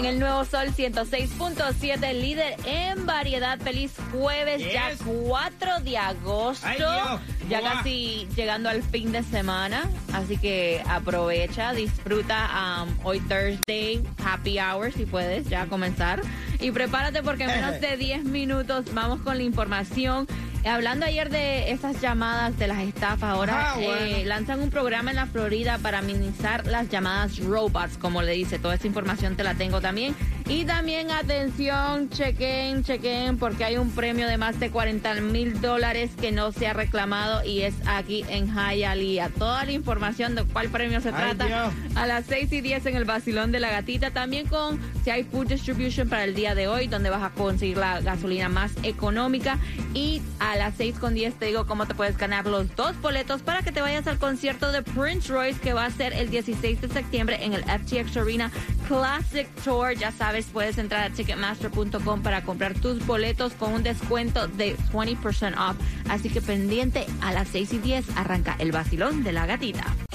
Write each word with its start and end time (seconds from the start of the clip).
En 0.00 0.06
el 0.06 0.18
Nuevo 0.18 0.46
Sol 0.46 0.68
106.7, 0.68 2.14
líder 2.14 2.56
en 2.64 3.04
variedad. 3.04 3.58
Feliz 3.58 3.92
jueves, 4.10 4.62
ya 4.72 4.92
4 5.04 5.80
de 5.80 5.98
agosto. 5.98 6.66
Ay, 6.66 6.78
ya 7.50 7.60
casi 7.60 8.26
llegando 8.34 8.70
al 8.70 8.82
fin 8.82 9.12
de 9.12 9.22
semana. 9.22 9.90
Así 10.14 10.38
que 10.38 10.82
aprovecha, 10.88 11.74
disfruta 11.74 12.48
um, 12.82 12.96
hoy 13.04 13.20
Thursday, 13.20 14.02
happy 14.24 14.58
hour 14.58 14.90
si 14.90 15.04
puedes 15.04 15.46
ya 15.50 15.66
comenzar. 15.66 16.22
Y 16.60 16.70
prepárate 16.70 17.22
porque 17.22 17.44
en 17.44 17.50
menos 17.50 17.78
de 17.78 17.98
10 17.98 18.24
minutos 18.24 18.86
vamos 18.94 19.20
con 19.20 19.36
la 19.36 19.42
información. 19.42 20.26
Hablando 20.64 21.06
ayer 21.06 21.30
de 21.30 21.70
esas 21.72 22.00
llamadas 22.00 22.58
de 22.58 22.66
las 22.68 22.80
estafas, 22.80 23.30
ahora 23.30 23.72
Ah, 23.72 23.74
bueno. 23.76 23.92
eh, 24.00 24.24
lanzan 24.26 24.60
un 24.60 24.70
programa 24.70 25.10
en 25.10 25.16
la 25.16 25.26
Florida 25.26 25.78
para 25.78 26.02
minimizar 26.02 26.66
las 26.66 26.88
llamadas 26.90 27.38
robots, 27.38 27.96
como 27.98 28.20
le 28.22 28.32
dice. 28.32 28.58
Toda 28.58 28.74
esta 28.74 28.86
información 28.86 29.36
te 29.36 29.42
la 29.42 29.54
tengo 29.54 29.80
también. 29.80 30.14
Y 30.48 30.64
también, 30.64 31.10
atención, 31.12 32.10
chequen, 32.10 32.82
chequen, 32.84 33.38
porque 33.38 33.64
hay 33.64 33.76
un 33.78 33.90
premio 33.92 34.26
de 34.26 34.36
más 34.36 34.58
de 34.60 34.70
40 34.70 35.14
mil 35.20 35.60
dólares 35.60 36.10
que 36.20 36.32
no 36.32 36.50
se 36.52 36.66
ha 36.66 36.72
reclamado 36.72 37.44
y 37.44 37.60
es 37.62 37.74
aquí 37.86 38.24
en 38.28 38.48
Hialeah. 38.52 39.28
Toda 39.30 39.64
la 39.64 39.72
información 39.72 40.34
de 40.34 40.42
cuál 40.44 40.68
premio 40.68 41.00
se 41.00 41.08
Ay, 41.10 41.14
trata 41.14 41.46
Dios. 41.46 41.72
a 41.94 42.06
las 42.06 42.26
6 42.26 42.52
y 42.52 42.60
10 42.60 42.84
en 42.86 42.96
el 42.96 43.04
Basilón 43.04 43.52
de 43.52 43.60
la 43.60 43.70
Gatita. 43.70 44.10
También 44.10 44.46
con 44.48 44.80
si 45.04 45.10
hay 45.10 45.22
Food 45.24 45.48
Distribution 45.48 46.08
para 46.08 46.24
el 46.24 46.34
día 46.34 46.54
de 46.54 46.66
hoy, 46.68 46.88
donde 46.88 47.10
vas 47.10 47.22
a 47.22 47.30
conseguir 47.30 47.76
la 47.78 48.00
gasolina 48.00 48.48
más 48.48 48.72
económica. 48.82 49.56
Y 49.94 50.20
a 50.40 50.49
las 50.56 50.74
6 50.76 50.98
con 50.98 51.14
10 51.14 51.34
te 51.34 51.46
digo 51.46 51.66
cómo 51.66 51.86
te 51.86 51.94
puedes 51.94 52.16
ganar 52.16 52.46
los 52.46 52.74
dos 52.76 53.00
boletos 53.00 53.42
para 53.42 53.62
que 53.62 53.72
te 53.72 53.80
vayas 53.80 54.06
al 54.06 54.18
concierto 54.18 54.72
de 54.72 54.82
Prince 54.82 55.32
Royce 55.32 55.60
que 55.60 55.72
va 55.72 55.86
a 55.86 55.90
ser 55.90 56.12
el 56.12 56.30
16 56.30 56.80
de 56.80 56.88
septiembre 56.88 57.44
en 57.44 57.54
el 57.54 57.62
FTX 57.64 58.16
Arena 58.16 58.50
Classic 58.88 59.48
Tour. 59.62 59.94
Ya 59.94 60.12
sabes, 60.12 60.46
puedes 60.46 60.78
entrar 60.78 61.10
a 61.10 61.14
ticketmaster.com 61.14 62.22
para 62.22 62.42
comprar 62.42 62.74
tus 62.74 63.04
boletos 63.06 63.52
con 63.54 63.72
un 63.72 63.82
descuento 63.82 64.48
de 64.48 64.76
20% 64.92 65.70
off. 65.70 65.76
Así 66.08 66.28
que 66.28 66.40
pendiente 66.40 67.06
a 67.20 67.32
las 67.32 67.48
6 67.48 67.72
y 67.74 67.78
10 67.78 68.16
arranca 68.16 68.56
el 68.58 68.72
Basilón 68.72 69.22
de 69.22 69.32
la 69.32 69.46
Gatita. 69.46 70.09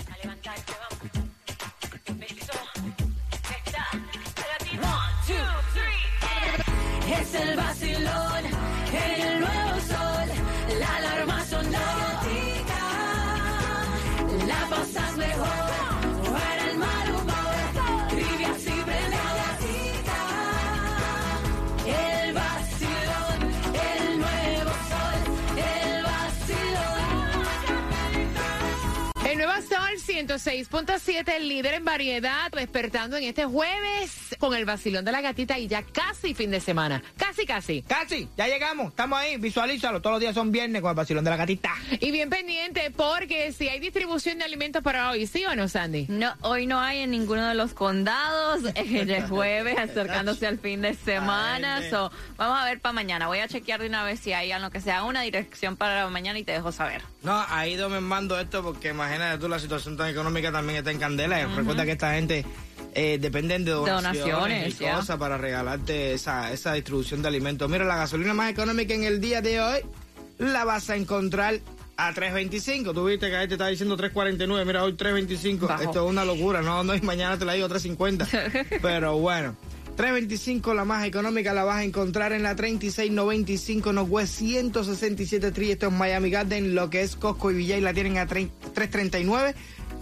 106.7, 30.36 31.34
el 31.38 31.48
líder 31.48 31.76
en 31.76 31.86
variedad, 31.86 32.52
despertando 32.52 33.16
en 33.16 33.24
este 33.24 33.46
jueves 33.46 34.36
con 34.38 34.54
el 34.54 34.66
vacilón 34.66 35.06
de 35.06 35.14
la 35.14 35.22
gatita 35.22 35.58
y 35.58 35.68
ya 35.68 35.82
casi 35.82 36.34
fin 36.34 36.52
de 36.52 36.60
semana. 36.60 37.02
Casi, 37.36 37.46
casi. 37.46 37.82
Casi, 37.82 38.30
ya 38.38 38.48
llegamos, 38.48 38.92
estamos 38.92 39.20
ahí, 39.20 39.36
visualízalo. 39.36 40.02
Todos 40.02 40.14
los 40.14 40.20
días 40.22 40.34
son 40.34 40.54
viernes 40.54 40.82
con 40.82 40.92
el 40.92 40.96
vacilón 40.96 41.26
de 41.26 41.32
la 41.32 41.36
gatita. 41.36 41.74
Y 42.00 42.12
bien 42.12 42.30
pendiente 42.30 42.92
porque 42.96 43.52
si 43.52 43.68
hay 43.68 43.82
distribución 43.82 44.38
de 44.38 44.46
alimentos 44.46 44.82
para 44.82 45.10
hoy, 45.10 45.28
¿sí 45.28 45.44
o 45.46 45.54
no, 45.54 45.68
Sandy? 45.68 46.06
No, 46.08 46.34
hoy 46.42 46.66
no 46.66 46.80
hay 46.80 47.00
en 47.00 47.12
ninguno 47.12 47.46
de 47.46 47.56
los 47.56 47.74
condados. 47.74 48.62
El 48.76 49.28
jueves 49.28 49.78
acercándose 49.78 50.48
al 50.48 50.60
fin 50.60 50.82
de 50.82 50.94
semana. 50.94 51.78
Ay, 51.78 51.90
So, 51.90 52.10
vamos 52.38 52.58
a 52.58 52.64
ver 52.64 52.80
para 52.80 52.94
mañana. 52.94 53.28
Voy 53.28 53.40
a 53.40 53.50
chequear 53.50 53.82
de 53.82 53.88
una 53.88 54.06
vez 54.06 54.22
si 54.22 54.32
hay 54.32 54.58
lo 54.58 54.72
que 54.72 54.80
sea 54.80 55.04
una 55.04 55.22
dirección 55.22 55.76
para 55.76 56.08
mañana 56.10 56.40
y 56.40 56.44
te 56.44 56.54
dejo 56.54 56.72
saber. 56.72 57.02
No, 57.22 57.46
ha 57.50 57.68
ido 57.68 57.90
mando 57.90 58.40
esto 58.40 58.64
porque 58.64 58.90
imagínate 58.90 59.40
tú, 59.40 59.50
la 59.50 59.60
situación 59.60 59.98
tan 59.98 60.08
económica 60.08 60.54
también 60.54 60.78
está 60.78 60.92
en 60.92 61.00
candela. 61.00 61.46
Recuerda 61.48 61.84
que 61.84 61.92
esta 61.92 62.14
gente 62.14 62.46
eh, 62.96 63.18
dependen 63.20 63.66
de 63.66 63.72
donaciones, 63.72 64.22
Donaciones, 64.22 64.82
y 64.82 64.86
cosas 64.86 65.18
para 65.18 65.38
regalarte 65.38 66.14
esa, 66.14 66.52
esa 66.52 66.74
distribución 66.74 67.22
de 67.22 67.28
alimentos. 67.28 67.70
Mira, 67.70 67.86
la 67.86 67.98
gasolina 67.98 68.34
más 68.34 68.50
económica 68.50 68.94
en 68.94 69.04
el 69.04 69.20
día 69.20 69.42
de 69.42 69.60
hoy 69.60 69.80
la 70.38 70.64
vas 70.64 70.90
a 70.90 70.96
encontrar 70.96 71.60
a 71.98 72.14
3.25. 72.14 72.94
Tú 72.94 73.06
viste 73.06 73.30
que 73.30 73.36
ahí 73.36 73.48
te 73.48 73.56
está 73.56 73.68
diciendo 73.68 73.98
3.49. 73.98 74.66
Mira, 74.66 74.84
hoy 74.84 74.94
3.25. 74.94 75.68
Bajo. 75.68 75.84
Esto 75.84 76.06
es 76.06 76.10
una 76.10 76.26
locura. 76.26 76.62
No, 76.62 76.84
no, 76.84 76.96
y 76.96 77.02
mañana 77.02 77.38
te 77.38 77.46
la 77.46 77.54
digo 77.54 77.68
3.50. 77.68 78.80
Pero 78.82 79.18
bueno. 79.18 79.56
325, 79.96 80.74
la 80.74 80.84
más 80.84 81.06
económica, 81.06 81.54
la 81.54 81.64
vas 81.64 81.78
a 81.78 81.84
encontrar 81.86 82.34
en 82.34 82.44
la 82.44 82.54
3695 82.56 83.94
Northwest 83.94 84.34
167 84.40 85.48
Street. 85.48 85.72
Esto 85.72 85.88
es 85.88 85.94
Miami 85.94 86.30
Garden, 86.30 86.76
lo 86.76 86.90
que 86.90 87.02
es 87.02 87.16
Costco 87.16 87.52
y 87.52 87.56
Villay 87.56 87.80
la 87.80 87.94
tienen 87.94 88.18
a 88.18 88.28
3- 88.28 88.50
339. 88.74 89.56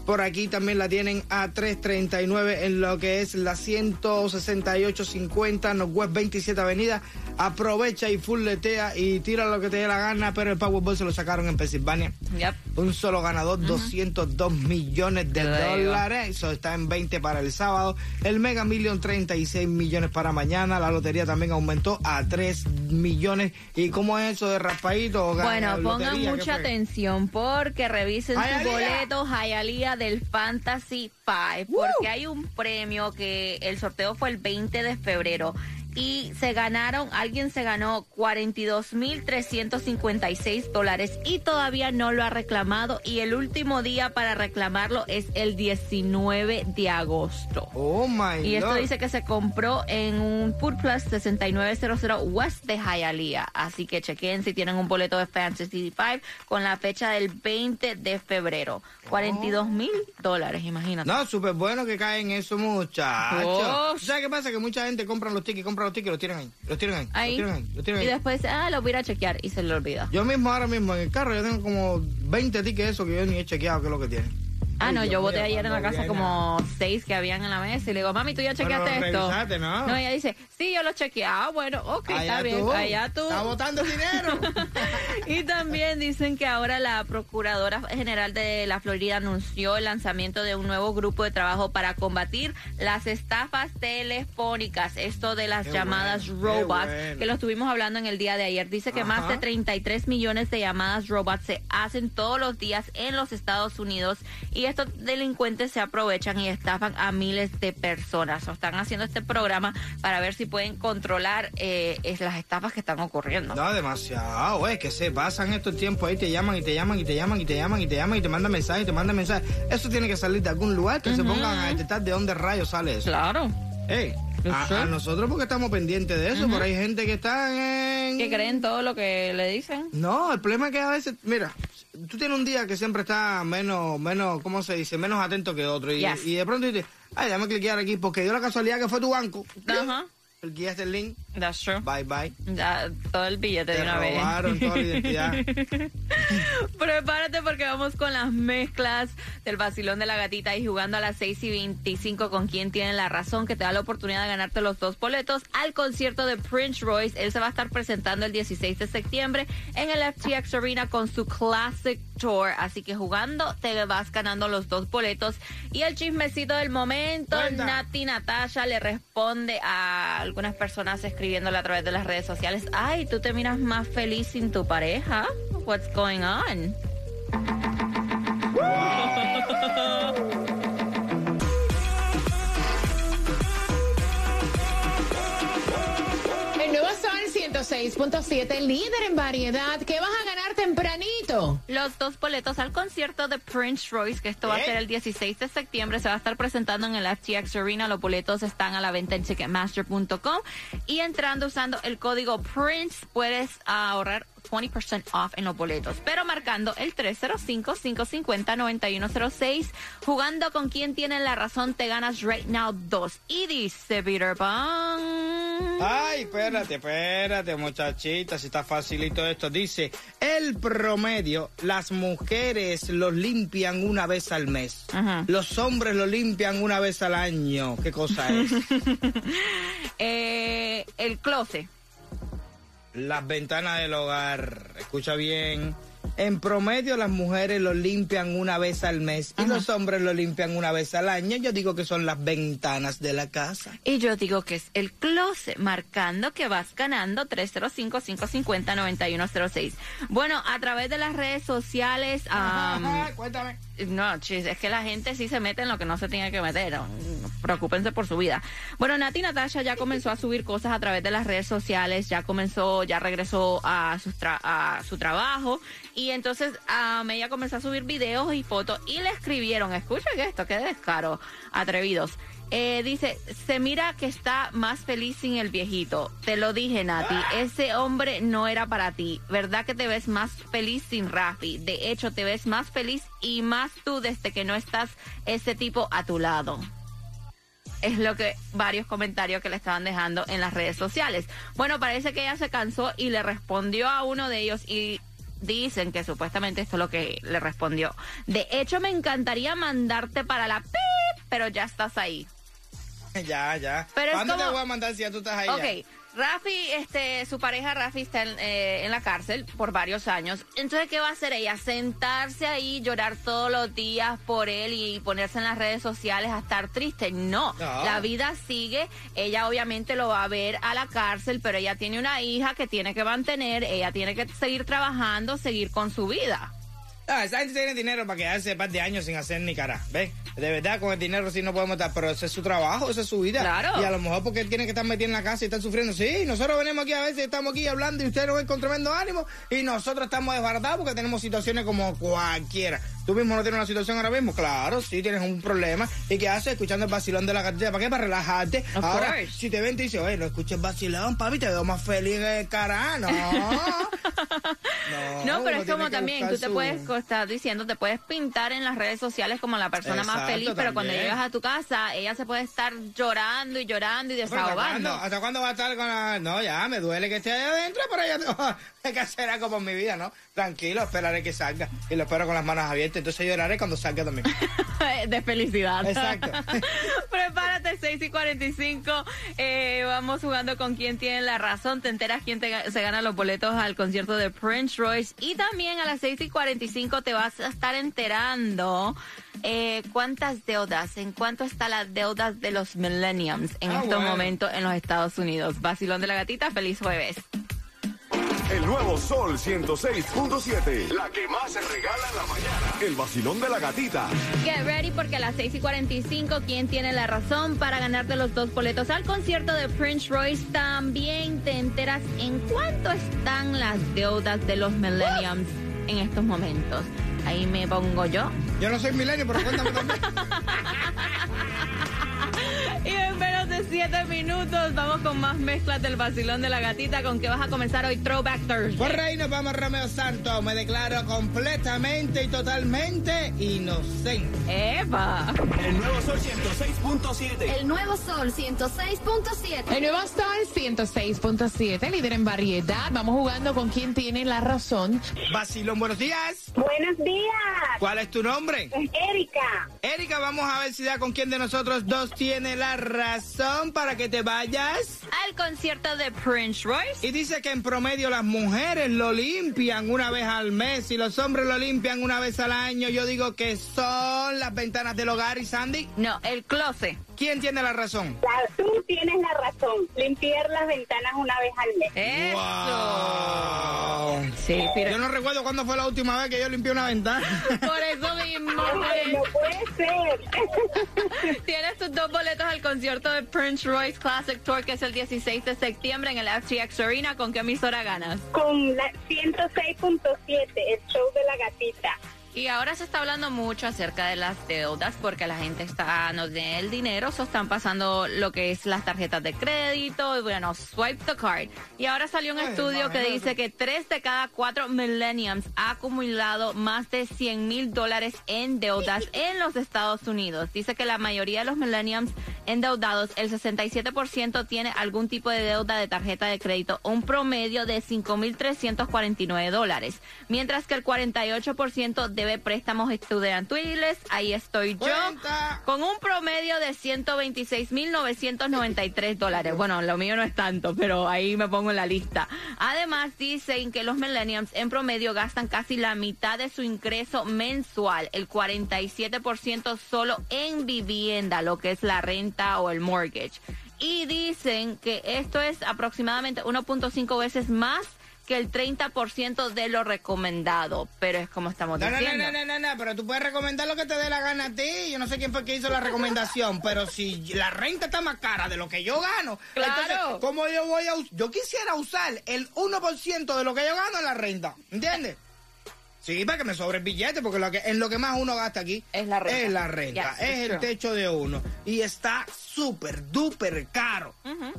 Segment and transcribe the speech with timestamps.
[0.06, 6.60] Por aquí también la tienen a 339 en lo que es la 16850 Northwest 27
[6.60, 7.02] Avenida.
[7.38, 11.06] Aprovecha y fulletea y tira lo que te dé la gana, pero el Powerball se
[11.06, 12.12] lo sacaron en Pensilvania.
[12.38, 12.54] Yep.
[12.76, 16.30] Un solo ganador, 202 millones de dólares.
[16.30, 17.96] Eso está en 20 para el sábado.
[18.24, 20.80] El Mega Million, 36 millones para mañana.
[20.80, 23.54] La lotería también aumentó a 3 millones.
[23.76, 25.34] ¿Y cómo es eso de raspadito?
[25.34, 28.72] Bueno, pongan mucha atención porque revisen su Hialeah.
[28.72, 29.26] boleto
[29.96, 35.54] Del Fantasy 5 porque hay un premio que el sorteo fue el 20 de febrero
[35.96, 43.20] y se ganaron, alguien se ganó 42.356 dólares y todavía no lo ha reclamado y
[43.20, 47.68] el último día para reclamarlo es el 19 de agosto.
[47.74, 48.82] Oh my Y esto Lord.
[48.82, 53.48] dice que se compró en un Food Plus 6900 West de Hialeah.
[53.54, 57.96] Así que chequen si tienen un boleto de Fantasy 5 con la fecha del 20
[57.96, 58.82] de febrero.
[59.10, 61.10] 42 mil dólares, imagínate.
[61.10, 63.44] No, súper bueno que caen eso, muchachos.
[63.46, 63.96] Oh.
[64.00, 64.52] ¿Sabes qué pasa?
[64.52, 66.52] Que mucha gente compra los tickets, compra los tickets los tiran ahí.
[66.68, 67.10] Los tiran ahí.
[67.14, 67.38] Ahí.
[67.38, 67.76] Los tiran ahí.
[67.76, 70.10] Los tiran Y después, ah, lo voy a ir a chequear y se le olvida.
[70.12, 73.26] Yo mismo, ahora mismo, en el carro, yo tengo como 20 tickets esos que yo
[73.26, 74.44] ni he chequeado qué es lo que tienen.
[74.80, 76.08] Ah, Ay, no, Dios yo voté ayer en la casa viene.
[76.08, 79.32] como seis que habían en la mesa y le digo, mami, ¿tú ya chequeaste Pero
[79.32, 79.60] esto?
[79.60, 79.88] ¿no?
[79.88, 81.26] No, ella dice, sí, yo lo chequeé.
[81.26, 82.72] Ah, bueno, ok, está bien, tú.
[82.72, 83.22] allá tú.
[83.22, 84.40] Está botando dinero.
[85.28, 90.56] Y también dicen que ahora la Procuradora General de la Florida anunció el lanzamiento de
[90.56, 96.28] un nuevo grupo de trabajo para combatir las estafas telefónicas, esto de las Qué llamadas
[96.30, 97.20] bueno, robots, bueno.
[97.20, 98.70] que lo estuvimos hablando en el día de ayer.
[98.70, 103.16] Dice que más de 33 millones de llamadas robots se hacen todos los días en
[103.16, 104.20] los Estados Unidos
[104.52, 108.48] y estos delincuentes se aprovechan y estafan a miles de personas.
[108.48, 113.00] O están haciendo este programa para ver si pueden controlar eh, las estafas que están
[113.00, 113.56] ocurriendo.
[113.56, 117.06] No, demasiado, es que se pasan estos tiempos ahí, te llaman y te llaman y
[117.06, 119.16] te llaman y te llaman y te llaman y te mandan mensajes y te mandan
[119.16, 119.50] mensajes.
[119.70, 122.70] Eso tiene que salir de algún lugar que se pongan a detectar de dónde rayos
[122.70, 123.10] sale eso.
[123.10, 123.50] Claro.
[123.88, 124.14] Ey,
[124.52, 128.18] a, nosotros porque estamos pendientes de eso, pero hay gente que está en...
[128.18, 129.90] Que creen todo lo que le dicen.
[129.92, 131.54] No, el problema es que a veces, mira,
[132.10, 134.98] tú tienes un día que siempre está menos, menos, ¿cómo se dice?
[134.98, 135.92] Menos atento que otro.
[135.94, 136.26] Y, Yes.
[136.26, 139.10] y de pronto dices, ay, déjame cliquear aquí porque dio la casualidad que fue tu
[139.12, 139.46] banco.
[139.68, 140.06] Ajá.
[140.44, 141.80] El link, That's true.
[141.80, 142.32] bye bye.
[142.46, 144.20] Ya, todo el billete Te de una vez.
[144.60, 145.34] toda la identidad.
[146.78, 149.10] Prepárate porque vamos con las mezclas
[149.46, 152.94] del vacilón de la gatita y jugando a las 6 y 25 con quien tiene
[152.94, 156.38] la razón que te da la oportunidad de ganarte los dos boletos al concierto de
[156.38, 157.24] Prince Royce.
[157.24, 161.08] Él se va a estar presentando el 16 de septiembre en el FTX Arena con
[161.08, 162.50] su Classic Tour.
[162.58, 165.36] Así que jugando te vas ganando los dos boletos.
[165.72, 167.66] Y el chismecito del momento, Cuenta.
[167.66, 172.66] Nati Natasha le responde a algunas personas escribiéndole a través de las redes sociales.
[172.72, 175.28] Ay, tú te miras más feliz sin tu pareja.
[175.64, 176.76] What's going on?
[186.60, 189.80] El nuevo Sol 106.7, líder en variedad.
[189.86, 191.60] ¿Qué vas a ganar tempranito?
[191.68, 194.66] Los dos boletos al concierto de Prince Royce, que esto va a ¿Eh?
[194.66, 197.88] ser el 16 de septiembre, se va a estar presentando en el FTX Arena.
[197.88, 200.40] Los boletos están a la venta en Ticketmaster.com
[200.86, 206.74] y entrando usando el código Prince puedes ahorrar 20% off en los boletos, pero marcando
[206.78, 209.68] el 305-550-9106,
[210.06, 213.20] jugando con quien tiene la razón, te ganas right now dos.
[213.28, 215.00] Y dice Peter Pan.
[215.82, 219.50] Ay, espérate, espérate, muchachita, si está facilito esto.
[219.50, 224.86] Dice, el promedio, las mujeres lo limpian una vez al mes.
[224.94, 225.26] Ajá.
[225.28, 227.76] Los hombres lo limpian una vez al año.
[227.82, 228.52] ¿Qué cosa es?
[230.00, 231.68] Eh, el closet.
[232.94, 234.72] Las ventanas del hogar.
[234.78, 235.74] Escucha bien.
[236.16, 240.56] En promedio las mujeres lo limpian una vez al mes y los hombres lo limpian
[240.56, 241.38] una vez al año.
[241.38, 243.72] Yo digo que son las ventanas de la casa.
[243.84, 249.74] Y yo digo que es el closet, marcando que vas ganando 305-550-9106.
[250.10, 253.58] Bueno, a través de las redes sociales, am, Cuéntame.
[253.88, 256.32] no, chis, es que la gente sí se mete en lo que no se tiene
[256.32, 256.78] que meter.
[257.44, 258.42] Preocúpense por su vida.
[258.80, 262.24] Bueno, Nati Natasha ya comenzó a subir cosas a través de las redes sociales, ya
[262.24, 265.60] comenzó, ya regresó a su, trabajo
[265.94, 270.48] y entonces am, ella comenzó a subir videos y fotos y le escribieron, escuchen esto,
[270.48, 271.20] qué descaro,
[271.52, 272.18] atrevidos.
[272.56, 273.18] Eh, dice,
[273.48, 276.12] se mira que está más feliz sin el viejito.
[276.24, 277.16] Te lo dije, Nati.
[277.36, 279.20] Ese hombre no era para ti.
[279.28, 281.58] ¿Verdad que te ves más feliz sin Rafi?
[281.58, 284.92] De hecho, te ves más feliz y más tú desde que no estás
[285.26, 286.60] ese tipo a tu lado.
[287.84, 291.26] Es lo que varios comentarios que le estaban dejando en las redes sociales.
[291.56, 295.02] Bueno, parece que ella se cansó y le respondió a uno de ellos y
[295.42, 297.94] dicen que supuestamente esto es lo que le respondió.
[298.26, 302.26] De hecho, me encantaría mandarte para la pip, pero ya estás ahí.
[303.26, 303.88] Ya, ya.
[303.94, 305.48] Pero es ¿Cuándo te voy a mandar si ya tú estás ahí?
[305.48, 305.56] ya?
[305.56, 310.46] Ok, Rafi, este, su pareja Rafi está en, eh, en la cárcel por varios años.
[310.58, 311.58] Entonces, ¿qué va a hacer ella?
[311.58, 316.38] Sentarse ahí, llorar todos los días por él y ponerse en las redes sociales a
[316.40, 317.12] estar triste.
[317.12, 317.84] No, No.
[317.84, 318.88] la vida sigue.
[319.16, 322.68] Ella obviamente lo va a ver a la cárcel, pero ella tiene una hija que
[322.68, 323.64] tiene que mantener.
[323.64, 326.54] Ella tiene que seguir trabajando, seguir con su vida.
[327.08, 329.82] Ah, esa gente tiene dinero para quedarse un par de años sin hacer ni cara.
[329.92, 330.10] ¿Ves?
[330.38, 333.02] De verdad, con el dinero sí no podemos estar, pero ese es su trabajo, esa
[333.02, 333.42] es su vida.
[333.42, 333.82] Claro.
[333.82, 335.62] Y a lo mejor porque él tiene que estar metido en la casa y estar
[335.62, 335.92] sufriendo.
[335.94, 338.94] Sí, nosotros venimos aquí a veces, estamos aquí hablando y ustedes nos ven con tremendo
[338.94, 342.80] ánimo y nosotros estamos desbaratados porque tenemos situaciones como cualquiera.
[343.06, 344.34] ¿Tú mismo no tienes una situación ahora mismo?
[344.34, 345.88] Claro, sí, tienes un problema.
[346.10, 346.54] ¿Y qué haces?
[346.54, 347.70] Escuchando el vacilón de la gatita.
[347.72, 347.90] ¿Para qué?
[347.90, 348.60] Para relajarte.
[348.76, 349.32] Of ahora, course.
[349.34, 352.48] si te ven, te dice, oye, no escuches vacilón, papi, te veo más feliz que
[352.50, 352.98] cara.
[352.98, 353.10] No.
[355.26, 358.52] No, pero es como también, tú te su- puedes, como estás diciendo, te puedes pintar
[358.52, 361.96] en las redes sociales como la persona más feliz, pero cuando llegas a tu casa,
[361.96, 364.62] ella se puede estar llorando y llorando y Pero ¿Hasta cuándo?
[364.62, 365.04] desahogando.
[365.04, 366.20] ¿Hasta cuándo va a estar con la.?
[366.20, 368.58] No, ya, me duele que esté ahí adentro, pero ya
[368.92, 370.12] que hacer algo por mi vida, ¿no?
[370.34, 371.70] Tranquilo, esperaré que salga.
[371.90, 374.28] Y lo espero con las manos abiertas, entonces lloraré cuando salga también.
[375.08, 375.88] de felicidad.
[375.88, 376.30] Exacto.
[377.10, 378.92] Prepárate, 6 y 45.
[379.38, 381.82] Eh, vamos jugando con quién tiene la razón.
[381.82, 385.16] Te enteras quién te se gana los boletos al concierto de Prince Royce.
[385.22, 388.98] Y también a las 6 y 45 te vas a estar enterando
[389.44, 394.52] eh, cuántas deudas, en cuánto está las deudas de los millenniums en Ah, estos momentos
[394.54, 395.62] en los Estados Unidos.
[395.62, 397.16] Vacilón de la gatita, feliz jueves.
[398.54, 400.94] El nuevo Sol 106.7.
[400.94, 402.74] La que más se regala en la mañana.
[402.82, 404.08] El vacilón de la gatita.
[404.44, 408.36] Get ready porque a las 6 y 45, ¿quién tiene la razón para ganarte los
[408.36, 410.46] dos boletos al concierto de Prince Royce?
[410.52, 415.50] También te enteras en cuánto están las deudas de los Millenniums
[415.88, 416.84] en estos momentos.
[417.26, 418.30] Ahí me pongo yo.
[418.62, 420.00] Yo no soy milenio, pero cuéntame también.
[422.86, 423.18] Y en
[423.74, 427.48] 7 minutos vamos con más mezclas del vacilón de la gatita con que vas a
[427.48, 428.78] comenzar hoy Throwback Thursday.
[428.78, 430.44] Por ahí nos vamos, Romeo Santos.
[430.44, 434.38] Me declaro completamente y totalmente inocente.
[434.48, 435.34] ¡Eva!
[435.66, 437.60] El nuevo Sol 106.7.
[437.60, 439.76] El nuevo Sol 106.7.
[439.76, 442.92] El nuevo Sol 106.7, líder en variedad.
[442.92, 445.02] Vamos jugando con quién tiene la razón.
[445.34, 446.52] Basilón, buenos días.
[446.54, 447.34] Buenos días,
[447.80, 448.70] ¿Cuál es tu nombre?
[449.10, 449.68] Erika.
[449.82, 453.96] Erika, vamos a ver si da con quién de nosotros dos tiene la razón para
[453.96, 455.00] que te vayas.
[455.26, 457.08] Al concierto de Prince Royce.
[457.08, 461.18] Y dice que en promedio las mujeres lo limpian una vez al mes y los
[461.20, 462.90] hombres lo limpian una vez al año.
[462.90, 465.88] Yo digo que son las ventanas del hogar y Sandy.
[465.98, 466.98] No, el closet.
[467.16, 468.18] ¿Quién tiene la razón?
[468.22, 469.88] La- tú tienes la razón.
[469.96, 471.92] Limpiar las ventanas una vez al mes.
[471.96, 472.38] Eso.
[472.38, 474.32] Wow.
[474.46, 474.92] Sí, mira.
[474.92, 477.26] Yo no recuerdo cuándo fue la última vez que yo limpié una ventana.
[477.62, 478.62] Por eso mismo.
[478.62, 480.20] Ay, no puede ser.
[481.46, 485.44] Tienes tus dos boletos al concierto de Prince Royce Classic Tour, que es el 16
[485.44, 487.18] de septiembre en el FTX Arena.
[487.18, 488.22] ¿Con qué emisora ganas?
[488.32, 491.98] Con la 106.7, el show de la gatita.
[492.36, 496.28] Y ahora se está hablando mucho acerca de las deudas porque la gente está no
[496.28, 500.56] tiene el dinero, se están pasando lo que es las tarjetas de crédito, y bueno,
[500.56, 501.50] swipe the card.
[501.78, 505.72] Y ahora salió un Ay, estudio que dice que tres de cada cuatro millenniums ha
[505.72, 510.50] acumulado más de 100 mil dólares en deudas en los Estados Unidos.
[510.54, 512.10] Dice que la mayoría de los millenniums
[512.48, 517.82] endeudados, el 67% tiene algún tipo de deuda de tarjeta de crédito, un promedio de
[517.82, 525.62] 5.349 dólares, mientras que el 48% debe préstamos estudiantiles, ahí estoy yo, Cuenta.
[525.66, 529.58] con un promedio de 126.993 dólares.
[529.58, 532.30] Bueno, lo mío no es tanto, pero ahí me pongo en la lista.
[532.58, 538.08] Además, dicen que los millennials en promedio gastan casi la mitad de su ingreso mensual,
[538.14, 543.42] el 47% solo en vivienda, lo que es la renta o el mortgage.
[543.80, 547.86] Y dicen que esto es aproximadamente 1.5 veces más
[548.26, 552.32] que el 30% de lo recomendado, pero es como estamos No, no, no, diciendo.
[552.32, 554.50] no, no, no, no, pero tú puedes recomendar lo que te dé la gana a
[554.50, 554.92] ti.
[554.92, 558.18] Yo no sé quién fue que hizo la recomendación, pero si la renta está más
[558.20, 559.74] cara de lo que yo gano, Claro.
[559.82, 564.00] entonces, ¿cómo yo voy a Yo quisiera usar el 1% de lo que yo gano
[564.00, 565.18] en la renta, ¿entiendes?
[566.04, 568.36] Sí, para que me sobre el billete, porque lo que, en lo que más uno
[568.36, 569.40] gasta aquí Es la renta.
[569.40, 571.42] Es la renta, es el techo de uno.
[571.64, 574.14] Y está súper, duper caro.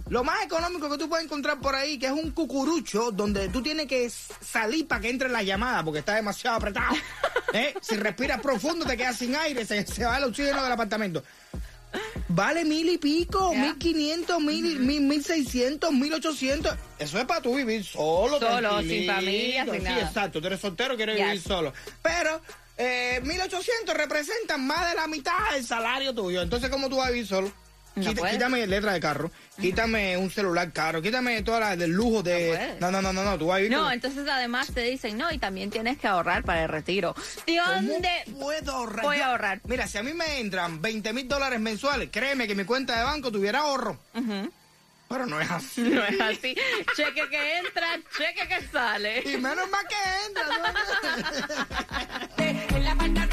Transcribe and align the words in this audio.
Lo 0.08 0.24
más 0.24 0.42
económico 0.42 0.88
que 0.88 0.96
tú 0.96 1.06
puedes 1.06 1.26
encontrar 1.26 1.60
por 1.60 1.74
ahí, 1.74 1.98
que 1.98 2.06
es 2.06 2.12
un 2.12 2.30
cucurucho, 2.30 3.10
donde 3.10 3.50
tú 3.50 3.62
tienes 3.62 3.86
que 3.86 4.08
salir 4.08 4.88
para 4.88 5.02
que 5.02 5.10
entre 5.10 5.28
la 5.28 5.42
llamada, 5.42 5.84
porque 5.84 5.98
está 5.98 6.14
demasiado 6.14 6.56
apretado. 6.56 6.96
¿Eh? 7.52 7.74
Si 7.82 7.94
respiras 7.96 8.40
profundo, 8.40 8.86
te 8.86 8.96
quedas 8.96 9.16
sin 9.16 9.36
aire, 9.36 9.66
se, 9.66 9.86
se 9.86 10.06
va 10.06 10.16
el 10.16 10.24
oxígeno 10.24 10.62
del 10.62 10.72
apartamento. 10.72 11.22
Vale 12.37 12.64
mil 12.64 12.88
y 12.88 12.99
pico, 12.99 13.55
mil 13.55 13.79
quinientos, 13.79 14.41
mil, 14.41 14.81
mil, 14.81 15.03
mil 15.03 15.25
seiscientos, 15.25 15.93
mil 15.93 16.12
ochocientos. 16.14 16.75
Eso 16.99 17.19
es 17.21 17.25
para 17.26 17.41
tú 17.41 17.55
vivir 17.55 17.85
solo, 17.85 18.41
Solo, 18.41 18.81
sin 18.83 19.07
familia, 19.07 19.64
sin 19.64 19.75
Sí, 19.75 19.81
nada. 19.83 20.00
exacto. 20.09 20.41
Tú 20.41 20.49
eres 20.49 20.61
soltero, 20.61 20.97
quieres 20.97 21.17
Yes. 21.17 21.26
vivir 21.26 21.43
solo. 21.43 21.73
Pero 22.03 22.41
eh, 22.76 23.21
1800 23.23 23.95
representan 23.97 24.67
más 24.67 24.91
de 24.91 24.97
la 24.97 25.07
mitad 25.07 25.53
del 25.53 25.64
salario 25.64 26.12
tuyo. 26.12 26.43
Entonces, 26.43 26.71
¿cómo 26.71 26.88
tú 26.88 26.97
vas 26.97 27.07
a 27.07 27.11
vivir 27.12 27.26
solo? 27.29 27.53
No 27.96 28.10
Quita- 28.10 28.28
quítame 28.30 28.66
letra 28.66 28.92
de 28.92 28.98
carro, 29.00 29.30
quítame 29.60 30.16
un 30.16 30.28
celular 30.28 30.72
caro, 30.72 31.00
quítame 31.00 31.42
todas 31.42 31.60
las 31.60 31.78
del 31.78 31.92
lujo 31.92 32.24
de. 32.24 32.76
No, 32.80 32.90
no, 32.90 33.00
no, 33.00 33.12
no, 33.12 33.22
no, 33.22 33.38
tú 33.38 33.46
vas 33.46 33.54
a 33.54 33.58
vivir 33.58 33.70
No, 33.72 33.84
con- 33.84 33.92
entonces 33.92 34.26
además 34.28 34.66
te 34.74 34.80
dicen, 34.80 35.16
no, 35.16 35.30
y 35.30 35.38
también 35.38 35.70
tienes 35.70 35.98
que 35.98 36.08
ahorrar 36.08 36.42
para 36.42 36.64
el 36.64 36.68
retiro. 36.68 37.14
¿De 37.46 37.56
¿Cómo 37.64 37.72
dónde? 37.92 38.10
puedo 38.38 38.72
ahorrar? 38.72 39.04
Voy 39.04 39.18
a 39.18 39.26
ahorrar. 39.26 39.60
Mira, 39.64 39.86
si 39.86 39.98
a 39.98 40.02
mí 40.02 40.12
me 40.12 40.40
entran 40.40 40.82
20 40.82 41.12
mil 41.12 41.28
dólares 41.28 41.60
mensuales, 41.60 42.08
créeme 42.10 42.48
que 42.48 42.56
mi 42.56 42.64
cuenta 42.64 42.98
de 42.98 43.04
banco 43.04 43.30
tuviera 43.30 43.60
ahorro. 43.60 43.96
Pero 45.08 45.26
no 45.26 45.40
es 45.40 45.48
así. 45.50 45.82
No 45.94 46.04
es 46.04 46.20
así. 46.20 46.56
Cheque 46.96 47.28
que 47.30 47.58
entra, 47.58 47.86
cheque 48.18 48.48
que 48.48 48.66
sale. 48.72 49.22
Y 49.30 49.36
menos 49.36 49.68
mal 49.70 49.84
que 49.86 49.94
entra. 50.26 50.44
¿no? 50.48 51.64
En 52.74 52.84
la 52.84 52.94
pantalla, 52.96 53.24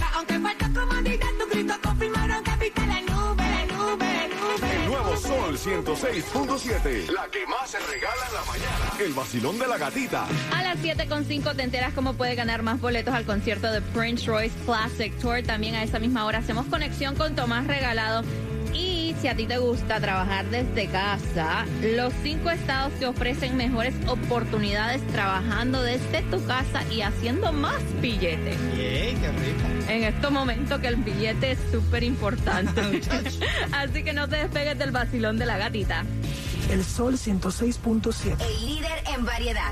106.7. 5.61 7.11
La 7.11 7.27
que 7.27 7.45
más 7.45 7.69
se 7.69 7.77
regala 7.77 8.27
en 8.27 8.33
la 8.33 8.43
mañana. 8.45 8.91
El 8.99 9.13
vacilón 9.13 9.59
de 9.59 9.67
la 9.67 9.77
gatita. 9.77 10.25
A 10.51 10.63
las 10.63 10.79
7.5 10.79 11.55
te 11.55 11.61
enteras 11.61 11.93
cómo 11.93 12.15
puedes 12.15 12.35
ganar 12.35 12.63
más 12.63 12.81
boletos 12.81 13.13
al 13.13 13.25
concierto 13.25 13.71
de 13.71 13.79
Prince 13.81 14.25
Royce 14.25 14.55
Classic 14.65 15.15
Tour. 15.19 15.43
También 15.43 15.75
a 15.75 15.83
esa 15.83 15.99
misma 15.99 16.25
hora 16.25 16.39
hacemos 16.39 16.65
conexión 16.65 17.15
con 17.15 17.35
Tomás 17.35 17.67
Regalado. 17.67 18.23
Si 19.21 19.27
a 19.27 19.35
ti 19.35 19.45
te 19.45 19.59
gusta 19.59 19.99
trabajar 19.99 20.49
desde 20.49 20.87
casa, 20.87 21.67
los 21.83 22.11
cinco 22.23 22.49
estados 22.49 22.91
te 22.93 23.05
ofrecen 23.05 23.55
mejores 23.55 23.93
oportunidades 24.07 25.05
trabajando 25.09 25.83
desde 25.83 26.23
tu 26.23 26.43
casa 26.47 26.81
y 26.89 27.03
haciendo 27.03 27.53
más 27.53 27.83
billetes. 28.01 28.57
Yey, 28.75 29.13
qué 29.13 29.31
rico. 29.31 29.89
En 29.89 30.05
estos 30.05 30.31
momentos 30.31 30.79
que 30.81 30.87
el 30.87 30.95
billete 30.95 31.51
es 31.51 31.59
súper 31.71 32.01
importante. 32.03 32.81
Así 33.71 34.03
que 34.03 34.13
no 34.13 34.27
te 34.27 34.37
despegues 34.37 34.79
del 34.79 34.89
vacilón 34.89 35.37
de 35.37 35.45
la 35.45 35.59
gatita. 35.59 36.03
El 36.71 36.83
Sol 36.83 37.13
106.7. 37.13 38.43
El 38.43 38.65
líder 38.65 39.03
en 39.13 39.23
variedad. 39.23 39.71